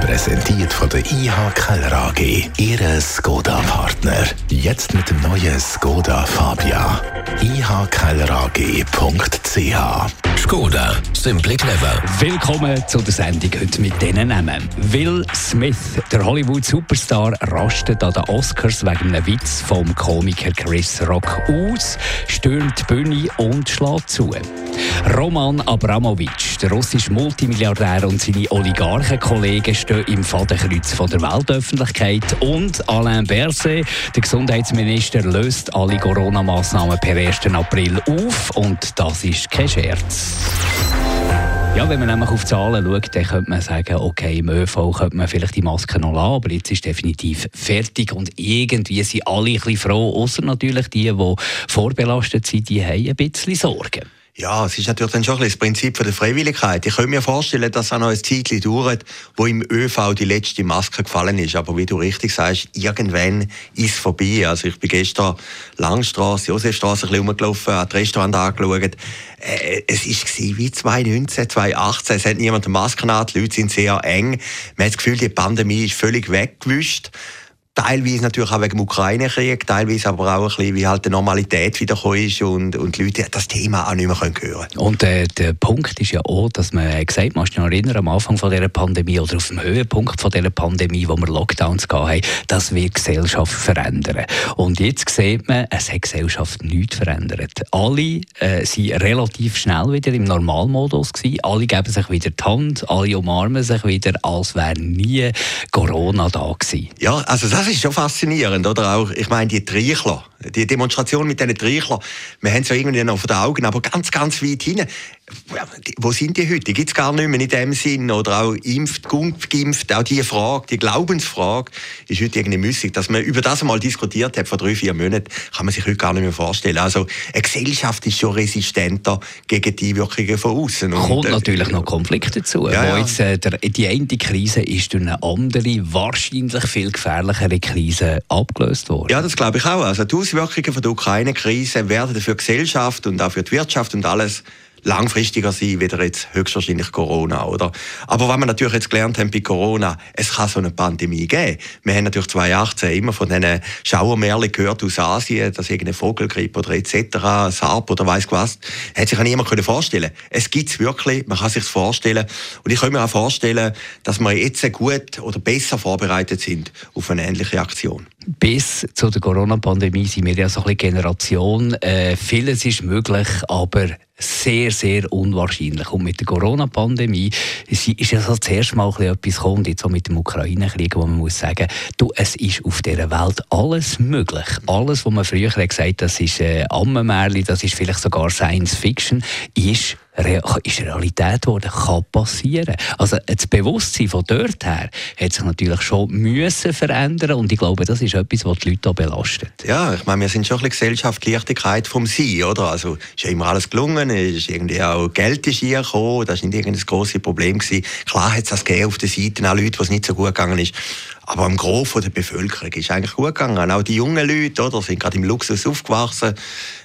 [0.00, 2.50] Präsentiert von der IH Keller AG.
[2.56, 4.26] Ihre Skoda-Partner.
[4.48, 7.00] Jetzt mit dem neuen Skoda Fabia.
[7.40, 7.82] ihkellerag.ch
[10.38, 10.96] Skoda.
[11.12, 12.02] Simply clever.
[12.18, 14.68] Willkommen zu der Sendung heute mit diesen Namen.
[14.76, 21.42] Will Smith, der Hollywood-Superstar, rastet an den Oscars wegen einem Witz vom Komiker Chris Rock
[21.48, 21.96] aus,
[22.26, 24.34] stürmt die Bühne und schlägt zu.
[25.16, 32.88] Roman Abramowitsch, der russische Multimilliardär und seine Oligarchenkollegen stehen im Fadenkreuz von der Weltöffentlichkeit und
[32.88, 37.46] Alain Berset, der Gesundheitsminister, löst alle Corona-Massnahmen per 1.
[37.52, 40.36] April auf und das ist kein Scherz.
[41.76, 45.16] Ja, wenn man nämlich auf Zahlen schaut, dann könnte man sagen, okay, im ÖV könnte
[45.16, 49.50] man vielleicht die Maske noch lassen, aber jetzt ist definitiv fertig und irgendwie sind alle
[49.50, 51.34] ein bisschen froh, außer natürlich die, die
[51.68, 54.02] vorbelastet sind, die haben ein bisschen Sorgen.
[54.34, 56.86] Ja, es ist natürlich dann schon ein das Prinzip der Freiwilligkeit.
[56.86, 59.04] Ich könnte mir vorstellen, dass auch noch ein Zeitchen dauert,
[59.36, 61.54] wo im ÖV die letzte Maske gefallen ist.
[61.54, 63.42] Aber wie du richtig sagst, irgendwann
[63.74, 64.48] ist es vorbei.
[64.48, 65.36] Also ich bin gestern
[65.76, 68.96] Langstrasse, Josefstrasse ein bisschen rumgelaufen, habe das Restaurant angeschaut.
[69.38, 72.16] Äh, es war wie 2019, 2018.
[72.16, 74.40] Es hat niemand eine Maske an, die Leute sind sehr eng.
[74.78, 77.10] Man hat das Gefühl, die Pandemie ist völlig weggewischt.
[77.74, 81.80] Teilweise natürlich auch wegen dem Ukraine-Krieg, teilweise aber auch ein bisschen, wie halt die Normalität
[81.80, 84.66] wiedergekommen ist und, und die Leute das Thema auch nicht mehr hören können.
[84.76, 87.96] Und äh, der Punkt ist ja auch, dass man gesagt hat, man sich noch erinnern,
[87.96, 91.86] am Anfang von dieser Pandemie oder auf dem Höhepunkt von dieser Pandemie, wo wir Lockdowns
[91.90, 94.26] hatten, das wird Gesellschaft verändern.
[94.56, 97.52] Und jetzt sieht man, es hat Gesellschaft nichts verändert.
[97.70, 101.38] Alle äh, sind relativ schnell wieder im Normalmodus gewesen.
[101.42, 105.30] Alle geben sich wieder die Hand, alle umarmen sich wieder, als wäre nie
[105.70, 106.90] Corona da gewesen.
[107.00, 108.94] Ja, also das ist schon faszinierend, oder?
[108.94, 111.98] Auch, ich meine, die Trichler, die Demonstration mit diesen Trichler,
[112.40, 114.86] wir haben sie ja irgendwie noch vor den Augen, aber ganz, ganz weit hinten
[115.98, 116.60] wo sind die heute?
[116.60, 118.10] Die gibt es gar nicht mehr in dem Sinn.
[118.10, 121.70] Oder auch impft, geimpft, auch die Frage, die Glaubensfrage,
[122.08, 122.92] ist heute irgendwie müßig.
[122.92, 125.96] Dass man über das einmal diskutiert hat vor drei, vier Monaten, kann man sich heute
[125.96, 126.78] gar nicht mehr vorstellen.
[126.78, 130.90] Also eine Gesellschaft ist schon resistenter gegen die Wirkungen von außen.
[130.92, 132.68] Kommt äh, natürlich noch Konflikte dazu.
[132.68, 132.98] Ja, ja.
[132.98, 138.88] Jetzt, äh, der, die eine Krise ist durch eine andere, wahrscheinlich viel gefährlichere Krise abgelöst
[138.88, 139.08] worden.
[139.10, 139.82] Ja, das glaube ich auch.
[139.82, 143.94] Also die Auswirkungen von der Ukraine-Krise werden für die Gesellschaft und auch für die Wirtschaft
[143.94, 144.42] und alles
[144.82, 147.72] langfristiger sein, wieder jetzt höchstwahrscheinlich Corona, oder?
[148.06, 151.58] Aber was wir natürlich jetzt gelernt haben bei Corona, es kann so eine Pandemie geben.
[151.84, 156.70] Wir haben natürlich 2018 immer von diesen Schauermärchen gehört aus Asien, dass irgendeine Vogelgrippe oder
[156.70, 157.18] etc.,
[157.50, 158.58] Sarp oder weiss was,
[158.96, 162.26] hat sich niemand können vorstellen Es gibt's wirklich, man kann sich's vorstellen.
[162.64, 163.72] Und ich kann mir auch vorstellen,
[164.02, 168.06] dass wir jetzt gut oder besser vorbereitet sind auf eine ähnliche Aktion.
[168.26, 171.74] Bis zu der Corona-Pandemie sind wir ja so ein bisschen Generation.
[171.74, 173.88] Äh, vieles ist möglich, aber
[174.22, 175.90] sehr, sehr unwahrscheinlich.
[175.90, 177.30] Und mit der Corona-Pandemie
[177.68, 181.18] ist, ja so das erste Mal etwas gekommen, jetzt auch mit dem Ukraine-Krieg, wo man
[181.18, 184.46] muss sagen, du, es ist auf dieser Welt alles möglich.
[184.66, 188.74] Alles, was man früher gesagt hat, das ist äh, Ammenmärchen, das ist vielleicht sogar Science
[188.74, 189.22] Fiction,
[189.54, 189.96] ist
[190.62, 192.76] ist Realität geworden, kann passieren.
[192.98, 197.84] Also das Bewusstsein von dort her hat sich natürlich schon müssen verändern und ich glaube,
[197.84, 199.52] das ist etwas, was die Leute auch belastet.
[199.66, 202.70] Ja, ich meine, wir sind schon ein bisschen Gesellschaftlichkeit vom Sein, oder?
[202.70, 206.48] Also ist ja immer alles gelungen, ist irgendwie auch Geld ist hier gekommen, das war
[206.48, 207.84] nicht irgendein grosses Problem gewesen.
[208.04, 210.26] Klar hat es das gegeben auf der Seite auch Leute, wo es nicht so gut
[210.26, 210.74] gegangen ist.
[211.24, 213.70] Aber am Großen der Bevölkerung ist eigentlich gut gegangen.
[213.70, 216.34] Auch die jungen Leute, oder, sind gerade im Luxus aufgewachsen,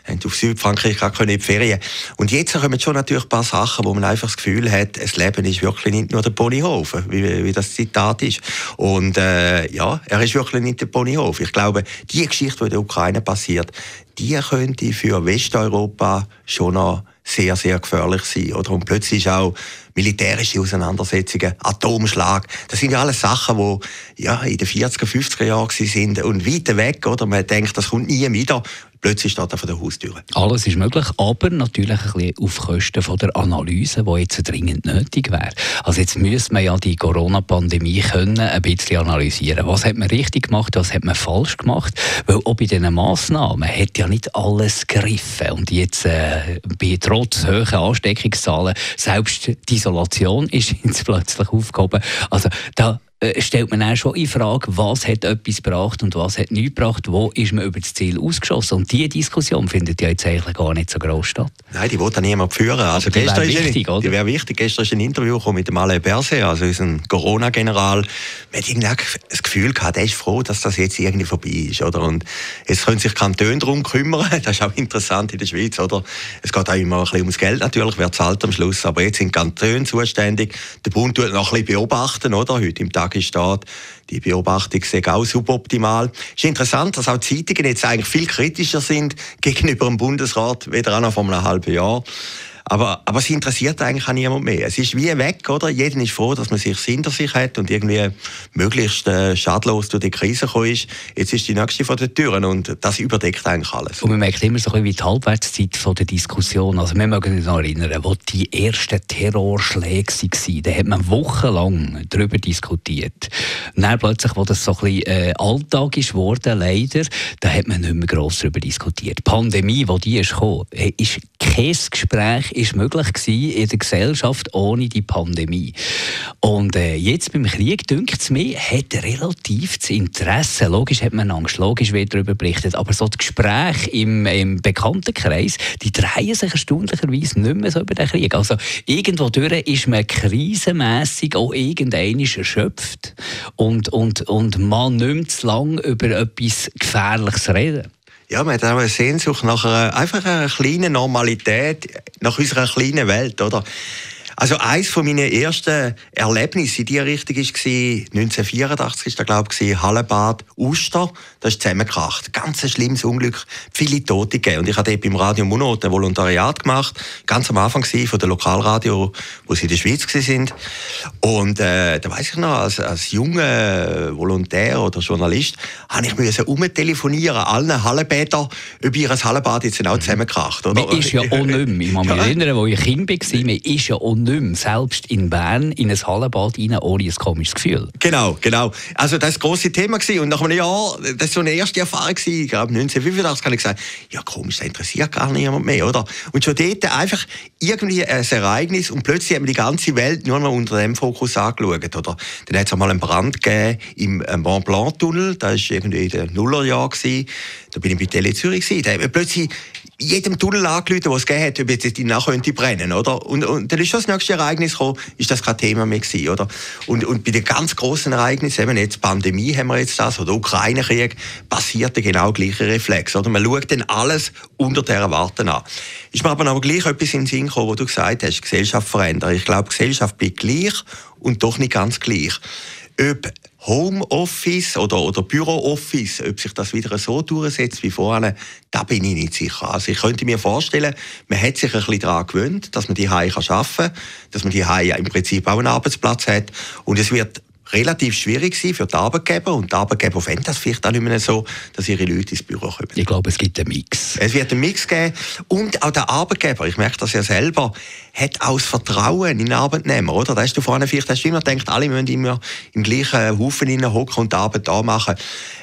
[0.07, 1.79] haben auf Südfrankreich gerade in die Ferien.
[2.17, 5.15] Und jetzt kommen schon natürlich ein paar Sachen, wo man einfach das Gefühl hat, das
[5.17, 8.41] Leben ist wirklich nicht nur der Ponyhof, wie, wie das Zitat ist.
[8.77, 11.39] Und äh, ja, er ist wirklich nicht der Ponyhof.
[11.39, 13.71] Ich glaube, die Geschichte, die in der Ukraine passiert,
[14.17, 18.53] die könnte für Westeuropa schon noch sehr, sehr gefährlich sein.
[18.53, 18.71] Oder?
[18.71, 19.53] Und plötzlich ist auch
[19.95, 25.69] militärische Auseinandersetzungen, Atomschlag, das sind ja alles Sachen, die ja, in den 40er, 50er Jahren
[25.69, 27.05] sind und weit weg.
[27.05, 27.25] Oder?
[27.25, 28.63] Man denkt, das kommt nie wieder
[29.07, 30.15] plötzlich steht er vor der Haustür.
[30.33, 34.85] Alles ist möglich, aber natürlich ein bisschen auf Kosten von der Analyse, die jetzt dringend
[34.85, 35.51] nötig wäre.
[35.85, 39.65] Also jetzt müsste man ja die Corona-Pandemie können ein bisschen analysieren.
[39.65, 41.93] Was hat man richtig gemacht, was hat man falsch gemacht?
[42.25, 45.51] Weil auch bei diesen Massnahmen hat ja nicht alles gegriffen.
[45.51, 52.01] Und jetzt äh, bei trotz hohen Ansteckungszahlen, selbst die Isolation ist jetzt plötzlich aufgehoben.
[52.29, 56.37] Also da äh, stellt man dann schon in Frage, was hat etwas gebracht und was
[56.37, 58.77] hat nichts gebracht, wo ist man über das Ziel ausgeschossen.
[58.77, 61.51] Und diese Diskussion findet ja jetzt eigentlich gar nicht so groß statt.
[61.73, 62.79] Nein, die wollte niemand führen.
[62.79, 64.01] Also die wäre wichtig, oder?
[64.01, 64.57] Die wäre wichtig.
[64.57, 68.01] Gestern ist ein Interview mit dem Alain Berset, also unserem Corona-General.
[68.01, 68.87] Man hat irgendwie
[69.29, 72.01] das Gefühl gehabt, er ist froh, dass das jetzt irgendwie vorbei ist, oder?
[72.01, 72.23] Und
[72.67, 74.27] jetzt können sich Kantone darum kümmern.
[74.47, 76.03] Das ist auch interessant in der Schweiz, oder?
[76.43, 78.85] Es geht auch immer ein bisschen ums Geld natürlich, wer zahlt am Schluss.
[78.85, 80.55] Aber jetzt sind Kantone zuständig.
[80.85, 82.53] Der Bund tut noch ein bisschen beobachten, oder?
[82.53, 83.65] Heute im Tag ist steht,
[84.09, 86.11] die Beobachtung sei auch suboptimal.
[86.35, 90.71] Es ist interessant, dass auch die Zeitungen jetzt eigentlich viel kritischer sind gegenüber dem Bundesrat,
[90.71, 92.03] weder auch noch vor einem halben Jahr.
[92.69, 94.67] Aber, aber es interessiert eigentlich auch niemand mehr.
[94.67, 95.69] Es ist wie weg, oder?
[95.69, 98.09] Jeder ist froh, dass man sich hinter sich hat und irgendwie
[98.53, 100.87] möglichst äh, schadlos durch die Krise gekommen ist.
[101.15, 104.03] Jetzt ist die nächste vor den Türen und das überdeckt eigentlich alles.
[104.03, 106.77] Und man merkt immer so ein bisschen die Halbwertszeit von der Diskussion.
[106.77, 112.05] Also wir mögen uns noch erinnern, wo die ersten Terrorschläge waren, da hat man wochenlang
[112.09, 113.29] darüber diskutiert.
[113.75, 117.03] Und dann plötzlich, wo das so ein bisschen äh, Alltag ist geworden, leider,
[117.39, 119.19] da hat man nicht mehr gross darüber diskutiert.
[119.19, 123.77] Die Pandemie, die die ist gekommen, äh, ist kein Gespräch ist möglich gewesen in der
[123.77, 125.73] Gesellschaft ohne die Pandemie.
[126.39, 131.31] Und äh, jetzt beim Krieg, dünkt es mir, hat relativ das Interesse, logisch hat man
[131.31, 136.51] Angst, logisch wird darüber berichtet, aber so die Gespräche im, im Bekanntenkreis, die drehen sich
[136.51, 138.33] erstaunlicherweise nicht mehr so über den Krieg.
[138.35, 138.55] Also
[138.85, 143.15] irgendwo durch ist man krisenmässig auch irgendein erschöpft
[143.55, 147.96] und, und, und man mehr zu lange über etwas Gefährliches reden.
[148.29, 151.87] Ja, man hat auch eine Sehnsucht nach einer, einfach einer kleinen Normalität,
[152.19, 153.63] nach unserer kleinen Welt, oder?
[154.39, 159.81] Also eins von meinen ersten Erlebnissen in diese Richtung war 1984, ist da glaube ich,
[159.81, 161.11] Hallenbad Uster.
[161.39, 162.33] Da ist zusammengekracht.
[162.33, 163.47] Ganz ein schlimmes Unglück.
[163.73, 164.59] Viele Tote gegeben.
[164.59, 167.03] Und ich habe dort beim Radio Munot ein Volontariat gemacht.
[167.25, 169.11] Ganz am Anfang von der Lokalradio,
[169.47, 170.53] wo sie in der Schweiz sind.
[171.21, 175.55] Und äh, da weiß ich noch, als, als junger Volontär oder Journalist,
[175.89, 178.49] habe ich müssen umtelefonieren allen Hallenbädern,
[178.85, 180.67] ob ihr Hallenbad jetzt auch zusammengekracht.
[180.67, 180.85] Oder?
[180.85, 181.87] Man ist ja auch nicht mehr.
[181.87, 185.07] Ich kann mich erinnern, als ich Kind war, man ist ja auch nicht mehr selbst
[185.07, 187.89] in Bern in ein Hallenbad rein, ohne ein komisches Gefühl.
[187.99, 188.71] Genau, genau.
[188.95, 189.97] Also das war das grosse Thema.
[189.97, 190.19] Gewesen.
[190.19, 192.43] Und nach einem Jahr, das war so eine erste Erfahrung, gewesen.
[192.43, 193.79] ich glaube 1985, habe ich gesagt,
[194.11, 196.05] ja komisch, das interessiert gar niemand mehr, oder?
[196.31, 197.25] Und schon dort einfach
[197.59, 201.37] irgendwie ein Ereignis und plötzlich haben wir die ganze Welt nur noch unter dem Fokus
[201.37, 202.17] angeschaut, oder?
[202.45, 206.09] Dann hat es einmal einen Brand gegeben im Mont Blanc Tunnel, das war irgendwie in
[206.09, 206.91] den Nullerjahren,
[207.71, 208.83] da bin ich bei Tele Zürich gewesen.
[208.83, 209.49] Da plötzlich
[209.99, 213.25] jedem Tunnel angerufen, was es gegeben hat, ob jetzt die nachher könnte brennen, oder?
[213.25, 216.29] Und, und dann ist schon das nächste Ereignis gekommen, ist das kein Thema mehr gewesen,
[216.29, 216.47] oder?
[216.85, 220.33] Und, und bei den ganz großen Ereignissen, eben jetzt Pandemie haben wir jetzt das, oder
[220.33, 221.15] Ukraine-Krieg,
[221.49, 223.29] passiert der genau gleiche Reflex, oder?
[223.29, 225.63] Man schaut dann alles unter der Erwarten an.
[226.11, 228.87] Ist mir aber noch gleich etwas in den Sinn gekommen, wo du gesagt hast, Gesellschaft
[228.87, 229.33] verändern.
[229.33, 230.73] Ich glaube, Gesellschaft bleibt gleich
[231.19, 232.39] und doch nicht ganz gleich.
[232.99, 233.31] Ob
[233.67, 238.35] Homeoffice oder, oder Bürooffice, ob sich das wieder so durchsetzt wie vorher,
[238.71, 239.73] da bin ich nicht sicher.
[239.73, 240.95] Also ich könnte mir vorstellen,
[241.27, 243.91] man hat sich ein bisschen daran gewöhnt, dass man die arbeiten kann,
[244.31, 246.51] dass man die im Prinzip auch einen Arbeitsplatz hat
[246.85, 247.41] und es wird
[247.73, 251.19] relativ schwierig sein für die Arbeitgeber und die Arbeitgeber fänden das vielleicht auch nicht mehr
[251.19, 252.89] so, dass ihre Leute ins Büro kommen.
[252.95, 254.17] Ich glaube, es gibt einen Mix.
[254.17, 255.13] Es wird einen Mix geben
[255.47, 257.73] und auch der Arbeitgeber, ich merke das ja selber,
[258.17, 260.33] hat auch das Vertrauen in den Arbeitnehmer, oder?
[260.33, 262.39] Da hast du vorhin vielleicht hast du immer gedacht, alle müssen immer
[262.73, 265.15] im gleichen Haufen hocken und die Arbeit da machen.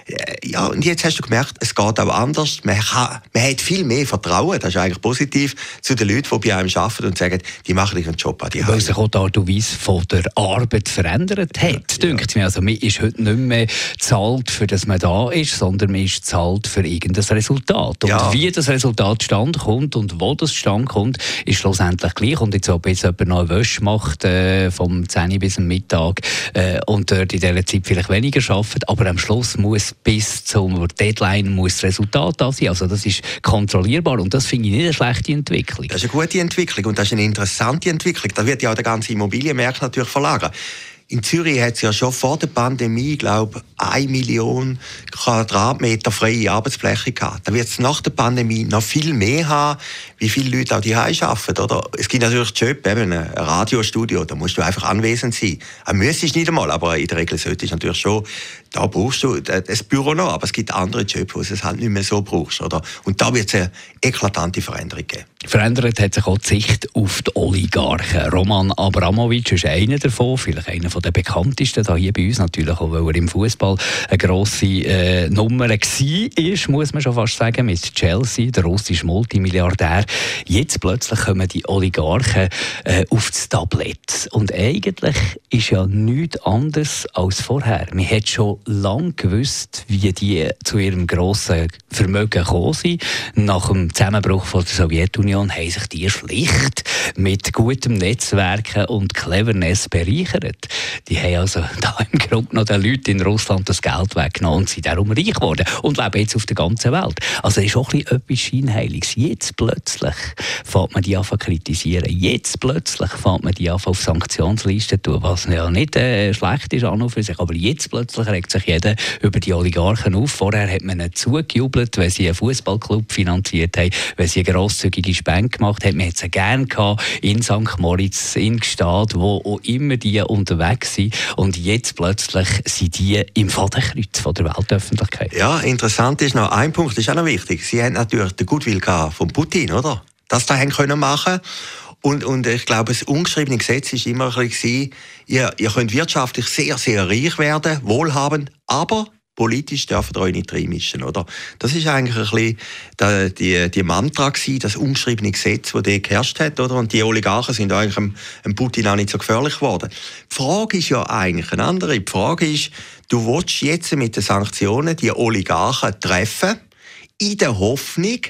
[0.07, 2.61] Äh, ja, und jetzt hast du gemerkt, es geht auch anders.
[2.63, 6.49] Man, kann, man hat viel mehr Vertrauen, das ist eigentlich positiv, zu den Leuten, die
[6.49, 9.19] bei einem arbeiten und sagen, die machen ihren Job an die Weil sich auch die
[9.19, 12.17] Art und Weise von der Arbeit verändert hat, ja, ja.
[12.35, 12.45] mir.
[12.45, 13.67] Also man ist heute nicht mehr
[13.99, 18.05] zahlt, für das man da ist, sondern man ist zahlt für irgendein Resultat.
[18.05, 18.33] Und ja.
[18.33, 22.44] wie das Resultat stand kommt und wo das stand kommt, ist schlussendlich gleich.
[22.45, 26.21] Und jetzt, ob jetzt jemand noch Wäsche macht, äh, vom 10 bis zum Mittag,
[26.53, 30.87] äh, und dort in dieser Zeit vielleicht weniger arbeitet, aber am Schluss muss bis zur
[30.89, 32.69] Deadline muss das Resultat da sein.
[32.69, 35.89] Also das ist kontrollierbar und das finde ich nicht eine schlechte Entwicklung.
[35.89, 38.31] Das ist eine gute Entwicklung und das ist eine interessante Entwicklung.
[38.35, 40.53] Da wird ja auch der ganze Immobilienmarkt natürlich verlagern.
[41.09, 44.79] In Zürich hat es ja schon vor der Pandemie, glaube ich, eine Million
[45.13, 47.47] Quadratmeter freie Arbeitsfläche gehabt.
[47.47, 49.81] Da wird es nach der Pandemie noch viel mehr haben,
[50.17, 51.59] wie viele Leute auch die arbeiten.
[51.59, 51.83] Oder?
[51.99, 55.59] Es gibt natürlich Job, eben ein Radiostudio, da musst du einfach anwesend sein.
[55.87, 58.25] Du müsstest nicht einmal, aber in der Regel solltest du natürlich schon
[58.75, 61.79] da brauchst du das Büro noch, aber es gibt andere Jobs, wo du es halt
[61.79, 62.61] nicht mehr so brauchst.
[62.61, 62.83] Oder?
[63.05, 63.71] Und da wird es eine
[64.03, 65.25] eklatante Veränderung geben.
[65.47, 68.31] Verändert hat sich auch die Sicht auf die Oligarchen.
[68.31, 73.07] Roman Abramovic ist einer davon, vielleicht einer der bekanntesten hier bei uns, natürlich auch, weil
[73.07, 73.77] er im Fußball
[74.09, 80.05] eine grosse äh, Nummer war, muss man schon fast sagen, mit Chelsea, der russische Multimilliardär.
[80.47, 82.49] Jetzt plötzlich kommen die Oligarchen
[82.85, 84.29] äh, aufs Tablett.
[84.33, 85.17] Und eigentlich
[85.51, 87.87] ist ja nichts anderes als vorher.
[87.93, 93.03] Man hat schon lange gewusst, wie die zu ihrem grossen Vermögen gekommen sind.
[93.35, 96.85] Nach dem Zusammenbruch von der Sowjetunion haben sich die schlicht
[97.17, 100.69] mit gutem Netzwerken und Cleverness bereichert.
[101.09, 104.69] Die haben also da im Grunde noch den Leuten in Russland das Geld weggenommen und
[104.69, 107.19] sind darum reich geworden und leben jetzt auf der ganzen Welt.
[107.43, 109.15] Also ist auch etwas Scheinheiliges.
[109.17, 110.15] Jetzt plötzlich
[110.65, 112.09] fängt man die an kritisieren.
[112.09, 116.85] Jetzt plötzlich fängt man die an auf Sanktionslisten tun, was ja nicht äh, schlecht ist
[116.85, 120.31] an und für sich, aber jetzt plötzlich regt sich jeder über die Oligarchen auf.
[120.31, 125.15] Vorher hat man ihnen zugejubelt, wenn sie einen Fußballclub finanziert haben, wenn sie eine grosszügige
[125.15, 125.97] Spende gemacht haben.
[125.97, 127.79] Man hat sie gerne gehabt in St.
[127.79, 131.15] Moritz, in Gstaad, wo auch immer die unterwegs sind.
[131.37, 135.33] Und jetzt plötzlich sind die im Fadenkreuz von der Weltöffentlichkeit.
[135.35, 137.67] Ja, interessant ist noch, ein Punkt ist auch noch wichtig.
[137.67, 140.03] Sie haben natürlich den Goodwill von Putin, oder?
[140.29, 141.41] Das da haben können machen
[142.05, 144.91] und, und ich glaube, das ungeschriebene Gesetz ist immer ein bisschen,
[145.27, 150.53] ihr, ihr könnt wirtschaftlich sehr, sehr reich werden, wohlhabend, aber politisch dürfen ihr euch nicht
[150.53, 151.25] reinmischen, oder?
[151.59, 152.57] Das ist eigentlich ein
[153.01, 156.75] bisschen die, die Mantra gewesen, das ungeschriebene Gesetz, das dort geherrscht hat, oder?
[156.75, 159.89] Und die Oligarchen sind eigentlich dem, dem Putin auch nicht so gefährlich geworden.
[159.91, 161.99] Die Frage ist ja eigentlich eine andere.
[161.99, 162.71] Die Frage ist,
[163.09, 166.61] du willst jetzt mit den Sanktionen die Oligarchen treffen,
[167.17, 168.21] in der Hoffnung,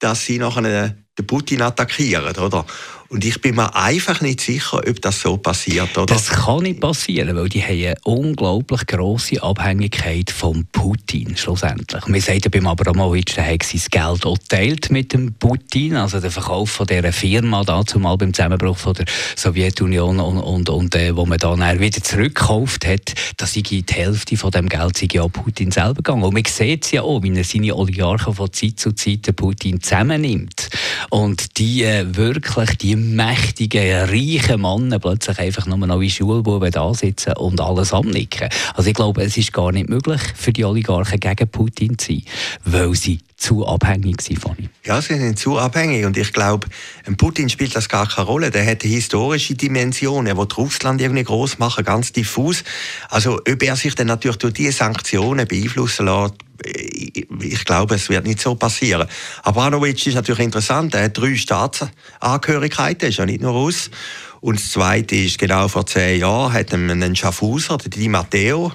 [0.00, 2.64] dass sie nachher den Putin attackieren, oder?
[3.12, 5.98] Und ich bin mir einfach nicht sicher, ob das so passiert.
[5.98, 6.06] Oder?
[6.06, 12.02] Das kann nicht passieren, weil die haben eine unglaublich grosse Abhängigkeit von Putin schlussendlich.
[12.06, 16.30] Wir sagen beim Abramowitsch, der hat sein Geld auch teilt mit dem Putin, also der
[16.30, 19.04] Verkauf von dieser Firma dazu mal beim Zusammenbruch von der
[19.36, 24.52] Sowjetunion und, und, und äh, wo man dann wieder zurückgekauft hat, dass die Hälfte von
[24.52, 26.22] dem Geld sei ja Putin selber gegangen.
[26.22, 29.82] Und man sieht es ja auch, wie er seine Oligarchen von Zeit zu Zeit Putin
[29.82, 30.70] zusammennimmt
[31.10, 36.92] und die äh, wirklich die mächtigen, reichen Männer plötzlich einfach nur noch wie Schulbuben da
[36.94, 38.48] sitzen und alles amnicken.
[38.74, 42.22] Also ich glaube, es ist gar nicht möglich für die Oligarchen gegen Putin zu sein,
[42.64, 44.68] weil sie zu abhängig von ihm.
[44.84, 46.68] Ja, sie sind zu abhängig und ich glaube,
[47.18, 48.50] Putin spielt das gar keine Rolle.
[48.50, 50.26] Der hat eine historische Dimension.
[50.26, 52.62] Er will Russland irgendwie groß machen, ganz diffus.
[53.08, 56.34] Also ob er sich dann natürlich durch diese Sanktionen beeinflussen lässt,
[57.40, 59.08] ich glaube, es wird nicht so passieren.
[59.42, 60.94] Abramovic ist natürlich interessant.
[60.94, 63.90] Er hat drei Staatsangehörigkeiten, ist ja nicht nur Russ.
[64.40, 68.72] Und das Zweite ist, genau vor zehn Jahren hat einen Schaffhauser, der Di Matteo,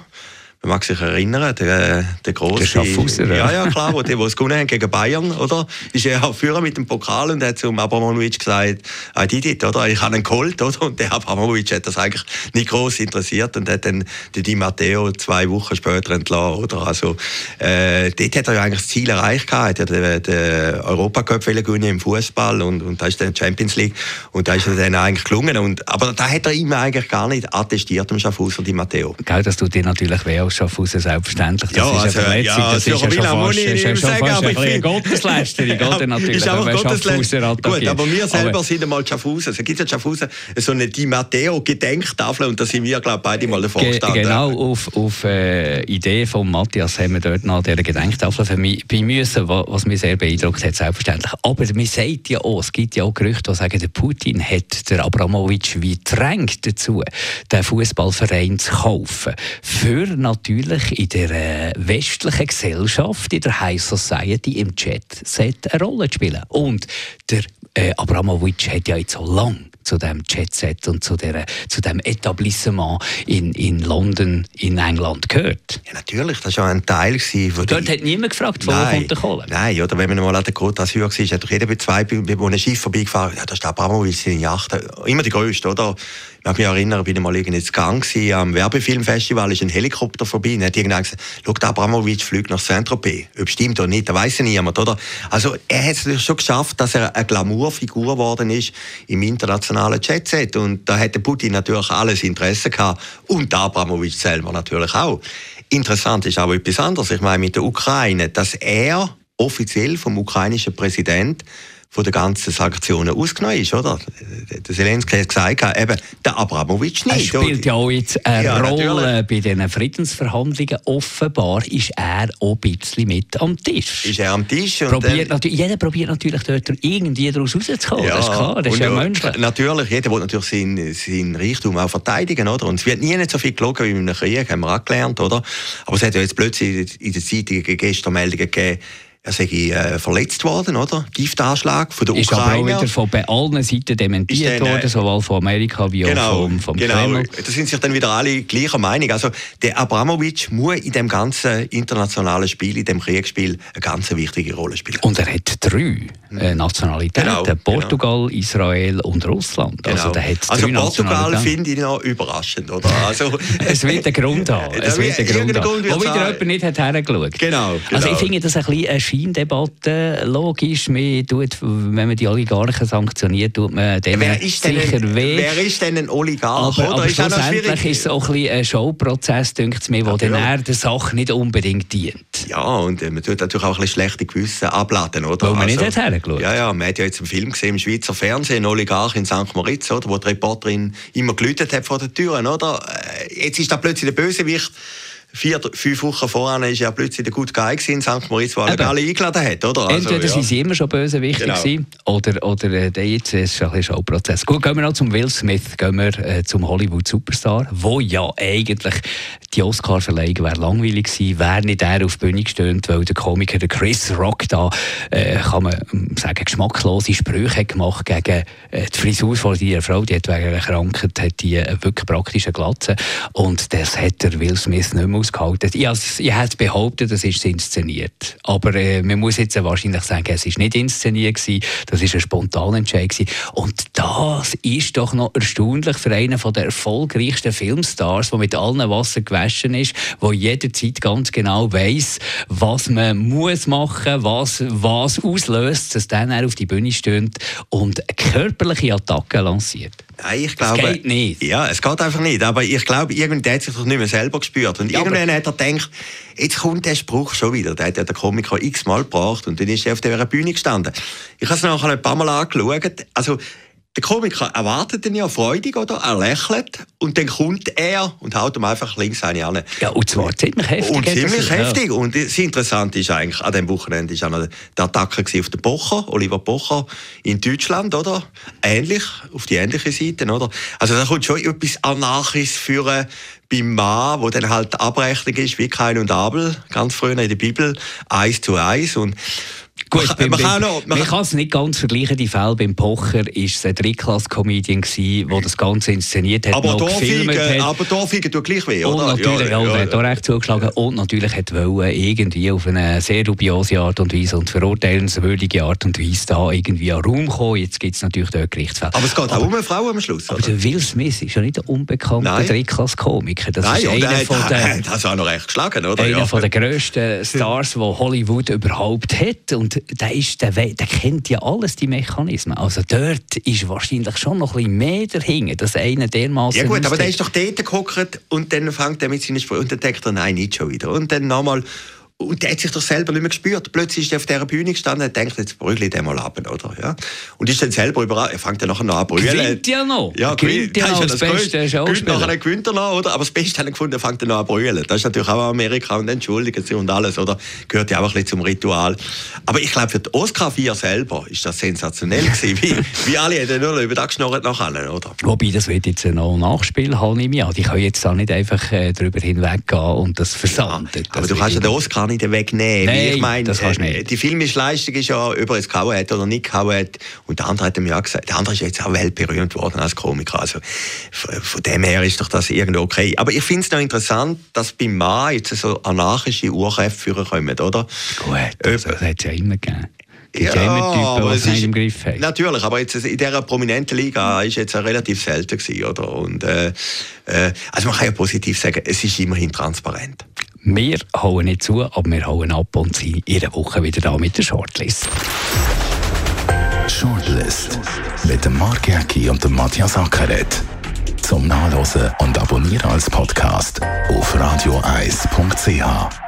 [0.62, 2.58] man mag sich erinnern, der, der große.
[2.58, 3.50] Der Schaffhauser, ja.
[3.52, 5.68] Ja, klar, wo die, wo es gewonnen haben gegen Bayern, oder?
[5.92, 8.82] Ist er auch Führer mit dem Pokal und hat zum Abramovic gesagt,
[9.16, 9.86] I did it, oder?
[9.86, 10.82] Ich habe einen geholt, oder?
[10.82, 12.24] Und der Abramovic hat das eigentlich
[12.54, 16.86] nicht groß interessiert und hat dann den Di Matteo zwei Wochen später entlassen, oder?
[16.88, 17.16] Also,
[17.60, 19.78] äh, dort hat er ja eigentlich das Ziel erreicht gehabt.
[19.78, 23.94] Er hat den, den Europacup gewinnen im Fußball und, und da ist dann Champions League
[24.32, 25.56] und da ist er dann eigentlich gelungen.
[25.56, 29.14] Und, aber da hat er ihm eigentlich gar nicht attestiert, dem Schaffhauser Di Matteo.
[29.24, 31.70] Gell, das tut dir natürlich weh aus Schaffhausen, selbstverständlich.
[31.70, 33.96] Das ja, ist also, eine Verletzung, ja, das ist ja schon, fast, ist ja schon
[33.96, 36.06] sagen, fast aber eine Gotteslästerung, oder?
[36.06, 37.56] Natürlich, ist auch Gotteslästerung.
[37.58, 39.52] Gut, aber wir selber aber, sind einmal Schaffhausen.
[39.52, 43.48] Es gibt ja Schaffhausen so eine Di Matteo-Gedenktafel und da sind wir, glaube ich, beide
[43.48, 44.22] mal davor gestanden.
[44.22, 48.86] Genau, auf, auf äh, Idee von Matthias haben wir dort noch diese Gedenktafel für mich
[48.88, 51.32] bei müssen, was mich sehr beeindruckt hat, selbstverständlich.
[51.42, 54.88] Aber man sagt ja auch, es gibt ja auch Gerüchte, die sagen, der Putin hat
[54.90, 57.02] der Abramowitsch wie drängt dazu,
[57.52, 59.34] den Fußballverein zu kaufen.
[59.62, 66.08] Für natürlich in der äh, westlichen Gesellschaft, in der High Society, im Chat, eine Rolle
[66.12, 66.42] spielen.
[66.48, 66.86] Und
[67.30, 67.42] der
[67.74, 71.98] äh, Abramowitsch hat ja jetzt so lange zu dem Jet-Set und zu, der, zu dem
[72.00, 75.80] Etablissement in, in London, in England gehört.
[75.86, 77.18] Ja, natürlich, das war ja ein Teil.
[77.18, 79.46] Von Dort hat niemand gefragt, wo kommt der Kohle?
[79.48, 82.06] Nein, oder wenn man mal an der Côte d'Azur war, hat doch jeder bei zwei,
[82.10, 84.76] wo ein Schiff vorbeigefahren ja, das ist der Abramowitsch, seine Yacht,
[85.06, 85.94] immer die größte, oder?
[86.48, 90.54] Ich mag mich erinnern, bin ich mal in Gang am Werbefilmfestival, ist ein Helikopter vorbei
[90.54, 93.26] und hat irgendwann gesagt, schau, der Abramowitsch fliegt nach Saint-Tropez.
[93.38, 94.96] Ob stimmt oder nicht, da weiss ja niemand, oder?
[95.28, 98.72] Also, er hat es schon geschafft, dass er eine Glamourfigur geworden ist
[99.08, 104.94] im internationalen Jetset und da hätte Putin natürlich alles Interesse gehabt und Abramowitsch selber natürlich
[104.94, 105.20] auch.
[105.68, 107.10] Interessant ist aber etwas anderes.
[107.10, 111.44] Ich meine, mit der Ukraine, dass er offiziell vom ukrainischen Präsident
[111.90, 113.98] von den ganzen Sanktionen ausgenommen ist, oder?
[114.50, 117.34] Der Zelensky hat gesagt, eben, der Abramowitsch nicht.
[117.34, 119.26] Er spielt ja auch jetzt eine ja, Rolle natürlich.
[119.26, 120.78] bei diesen Friedensverhandlungen.
[120.84, 124.04] Offenbar ist er auch ein bisschen mit am Tisch.
[124.04, 124.78] Ist er am Tisch?
[124.80, 128.04] Probiert dann, jeder probiert natürlich dort irgendwie daraus rauszukommen.
[128.04, 129.38] Ja, das ist klar, das ist ja menschlich.
[129.38, 132.66] Natürlich, jeder will natürlich seinen, seinen Reichtum auch verteidigen, oder?
[132.66, 134.84] Und es wird nie nicht so viel gelogen wie in einem Krieg, haben wir auch
[134.84, 135.42] gelernt, oder?
[135.86, 138.78] Aber es hat ja jetzt plötzlich in der Zeitung gestern Meldungen gegeben,
[139.28, 141.04] er sei äh, verletzt worden, oder?
[141.12, 142.48] Giftanschlag von der ist Ukraine.
[142.48, 146.00] Ist aber auch wieder von bei allen Seiten dementiert worden, äh, sowohl von Amerika wie
[146.00, 146.94] genau, auch vom, vom genau.
[146.94, 147.24] Kreml.
[147.24, 149.10] Da sind sich dann wieder alle gleicher Meinung.
[149.10, 149.30] Also
[149.60, 154.76] der Abramowitsch muss in dem ganzen internationalen Spiel, in dem Kriegsspiel, eine ganz wichtige Rolle
[154.76, 154.98] spielen.
[155.02, 157.58] Und er hat drei äh, Nationalitäten: genau, genau.
[157.62, 158.40] Portugal, genau.
[158.40, 159.86] Israel und Russland.
[159.86, 160.26] Also, genau.
[160.48, 162.88] Also, der also Portugal finde ich noch überraschend, oder?
[163.06, 164.74] Also, es wird einen Grund haben.
[164.80, 165.84] Es wird einen Grund haben.
[165.84, 167.38] Wo wieder jemand nicht hat hergeschaut.
[167.38, 167.80] Genau, genau.
[167.92, 168.18] Also ich genau.
[168.18, 168.86] finde das ein bisschen
[169.18, 170.22] Scheindebatte.
[170.26, 175.14] Logisch, man tut, wenn man die Oligarchen sanktioniert, tut man denen wer ist sicher denn,
[175.14, 175.36] weh.
[175.38, 176.78] Wer ist denn ein Oligarch?
[176.78, 180.64] Aber, aber ist schlussendlich ist es auch ein, ein Showprozess, denke ich mir, der dann
[180.64, 182.46] der Sache nicht unbedingt dient.
[182.48, 185.48] Ja, und äh, man tut natürlich auch ein bisschen schlechte Gewissen abladen, oder?
[185.48, 186.40] Weil man also, nicht hergeschaut.
[186.40, 189.54] Ja, ja, man hat ja jetzt einen Film gesehen im Schweizer Fernsehen, Oligarch in St.
[189.54, 192.80] Moritz, oder, wo die Reporterin immer gelütet hat vor den Türen, oder?
[193.28, 194.72] Äh, jetzt ist da plötzlich der Bösewicht
[195.32, 198.30] vier, fünf Wochen vorher war ja plötzlich der gute Guy in St.
[198.30, 199.88] Moritz, der alle, alle eingeladen hat, oder?
[199.88, 200.32] Also, Entweder ja.
[200.32, 201.58] sind sie immer schon böse wichtig genau.
[201.58, 204.46] gewesen, oder, oder äh, jetzt ist ein Showprozess.
[204.46, 208.94] Gut, gehen wir noch zum Will Smith, gehen wir äh, zum Hollywood-Superstar, wo ja eigentlich
[209.54, 213.58] die Oscar-Verleihung wäre langweilig gewesen, wäre nicht er auf die Bühne gestürmt, weil der Komiker
[213.58, 214.70] der Chris Rock da,
[215.10, 220.02] äh, kann man ähm, sagen, geschmacklose Sprüche gemacht gegen äh, die Frisur von ihrer Frau,
[220.02, 222.96] die hat wegen einer Krankheit hat die äh, wirklich praktische Glatze
[223.32, 225.70] und das hat der Will Smith nicht mehr ausgehalten.
[225.72, 228.36] Ich, also, ich behauptet, das ist inszeniert.
[228.44, 232.20] Aber äh, man muss jetzt wahrscheinlich sagen, es ist nicht inszeniert gewesen, das ist ein
[232.20, 233.30] spontaner Entscheid gewesen.
[233.52, 239.20] Und das ist doch noch erstaunlich für einen der erfolgreichsten Filmstars, der mit allen Wasser
[239.20, 246.08] gewaschen ist, der jederzeit ganz genau weiß, was man muss machen, was was auslöst, dass
[246.08, 250.07] dann auf die Bühne steht und körperliche Attacken lanciert.
[250.34, 251.42] Ich glaube, es geht nicht.
[251.42, 252.42] Ja, es geht einfach nicht.
[252.42, 254.80] Aber ich glaube, irgendwann hat sich doch nicht mehr selber gespürt.
[254.80, 255.90] Und ja, irgendwann hat er gedacht,
[256.36, 257.74] jetzt kommt der Spruch schon wieder.
[257.74, 260.92] Der hat ja der Komiker x-mal gebracht und dann ist er auf der Bühne gestanden.
[261.38, 263.06] Ich habe es nachher ein paar Mal angeschaut.
[263.14, 263.38] Also,
[263.98, 265.96] der Komiker erwartet ihn ja freudig, oder?
[265.96, 269.64] Er lächelt und dann kommt er und haut ihm einfach links eine an.
[269.80, 270.94] Ja, und zwar ziemlich heftig.
[270.94, 271.86] Und ziemlich heftig.
[271.88, 271.94] Ja.
[271.94, 276.08] Und das Interessante ist eigentlich, an diesem Wochenende war auch die Attacke auf den Pocher,
[276.10, 276.86] Oliver Pocher
[277.24, 278.22] in Deutschland, oder?
[278.62, 279.02] Ähnlich,
[279.32, 280.48] auf die ähnliche Seite, oder?
[280.78, 283.08] Also da kommt schon etwas Anarchisches für
[283.48, 287.34] beim Mann, wo dann halt Abrechnung ist, wie Kain und Abel, ganz früher in der
[287.34, 287.76] Bibel,
[288.08, 288.96] eins zu eins.
[288.96, 289.16] Und
[289.90, 292.16] Gut, man, man, kann, noch, man, man kann es nicht ganz vergleichen.
[292.16, 294.82] Die Fälle beim Pocher war es ein Drittklass-Comedian,
[295.28, 296.54] der das Ganze inszeniert hat.
[296.54, 299.12] Aber Dorfigen, aber Dorfigen tut gleich weh, oder?
[299.12, 300.70] Und natürlich, ja, ja, ja, hat auch recht zugeschlagen.
[300.74, 305.84] Und natürlich hat wollen irgendwie auf eine sehr dubiose Art und Weise und verurteilenswürdige Art
[305.84, 307.56] und Weise da irgendwie an Raum kommen.
[307.56, 308.94] Jetzt gibt es natürlich dort Gerichtsfälle.
[308.94, 311.42] Aber es geht auch um eine Frau am Schluss, Aber der Will Smith ist ja
[311.42, 313.52] nicht ein unbekannter Drittklass-Komiker.
[313.52, 314.82] Das Nein, ist einer der, von den...
[314.88, 316.02] Das auch noch recht geschlagen, oder?
[316.02, 316.40] Einer ja.
[316.40, 319.52] der grössten Stars, die Hollywood überhaupt hat.
[319.52, 322.56] Und der, ist, der, der kennt ja alles, die Mechanismen.
[322.56, 326.60] Also dort ist wahrscheinlich schon noch ein bisschen mehr dahinter, dass einer dermaßen.
[326.60, 329.62] Ja gut, aber der ist doch dort gehockt und dann fängt er mit seinen Sprüchen
[329.62, 330.90] und dann denkt er, nein, nicht schon wieder.
[330.90, 331.62] Und dann nochmal
[332.20, 333.70] und der hat sich doch selber nicht mehr gespürt.
[333.70, 336.36] Plötzlich ist er auf dieser Bühne gestanden und denkt, jetzt brülle ich den mal ab,
[336.50, 336.74] oder?
[336.82, 336.96] Ja?
[337.36, 339.24] Und ist dann selber überall, er fängt dann nachher noch an brüllen.
[339.24, 340.12] Gewinnt ja noch.
[340.16, 342.18] Ja, gewinnt ja noch, das, das beste Schauspieler.
[342.18, 343.12] Nachher gewinnt er noch, oder?
[343.12, 344.84] Aber das Beste hat er gefunden, er fängt dann noch an brüllen.
[344.88, 347.38] Das ist natürlich auch Amerika und entschuldigen sie und alles, oder?
[347.68, 348.96] Gehört ja auch ein bisschen zum Ritual.
[349.46, 353.36] Aber ich glaube, für die Oscar 4 selber ist das sensationell gewesen, wie, wie alle
[353.36, 355.14] hätten nur über das geschnorrt nachher, oder?
[355.22, 357.54] Wobei, das wird jetzt noch ein Nachspiel haben, nehme ich an.
[357.54, 360.88] Die können jetzt da nicht einfach äh, drüber hinweggehen und das versanden.
[360.96, 362.86] Ja, aber du kannst ja den Oscar nicht wegnehmen.
[362.86, 364.10] Nein, ich meine, das kannst du nicht.
[364.10, 366.98] Die filmische Leistung ist ja, ob er jetzt gehauen hat oder nicht gehauen hat.
[367.26, 369.94] Und der andere hat ihm ja gesagt, der andere ist jetzt auch weltberühmt worden als
[369.94, 370.40] Komiker.
[370.40, 370.58] Also
[371.10, 373.14] von dem her ist doch das irgendwie okay.
[373.16, 377.60] Aber ich finde es noch interessant, dass beim Mann jetzt so anarchische Urkräfte führen kommen,
[377.60, 377.86] oder?
[378.18, 379.88] Gut, das, das hat es ja immer gegeben.
[380.36, 382.20] Ja, Typen, was ist, im Griff haben.
[382.20, 386.12] Natürlich, aber jetzt in dieser prominenten Liga ist jetzt relativ selten gewesen, oder?
[386.12, 386.68] Und, äh,
[387.26, 390.26] äh, also man kann ja positiv sagen, es ist immerhin transparent.
[390.70, 394.18] Wir hauen nicht zu, aber wir hauen ab und sind in einer Woche wieder da
[394.18, 395.08] mit der Shortlist.
[396.86, 397.80] Shortlist
[398.24, 400.62] mit dem Mark Jäcki und dem Matthias Ackeret.
[401.22, 406.27] Zum Nachlesen und Abonnieren als Podcast auf radioeis.ch.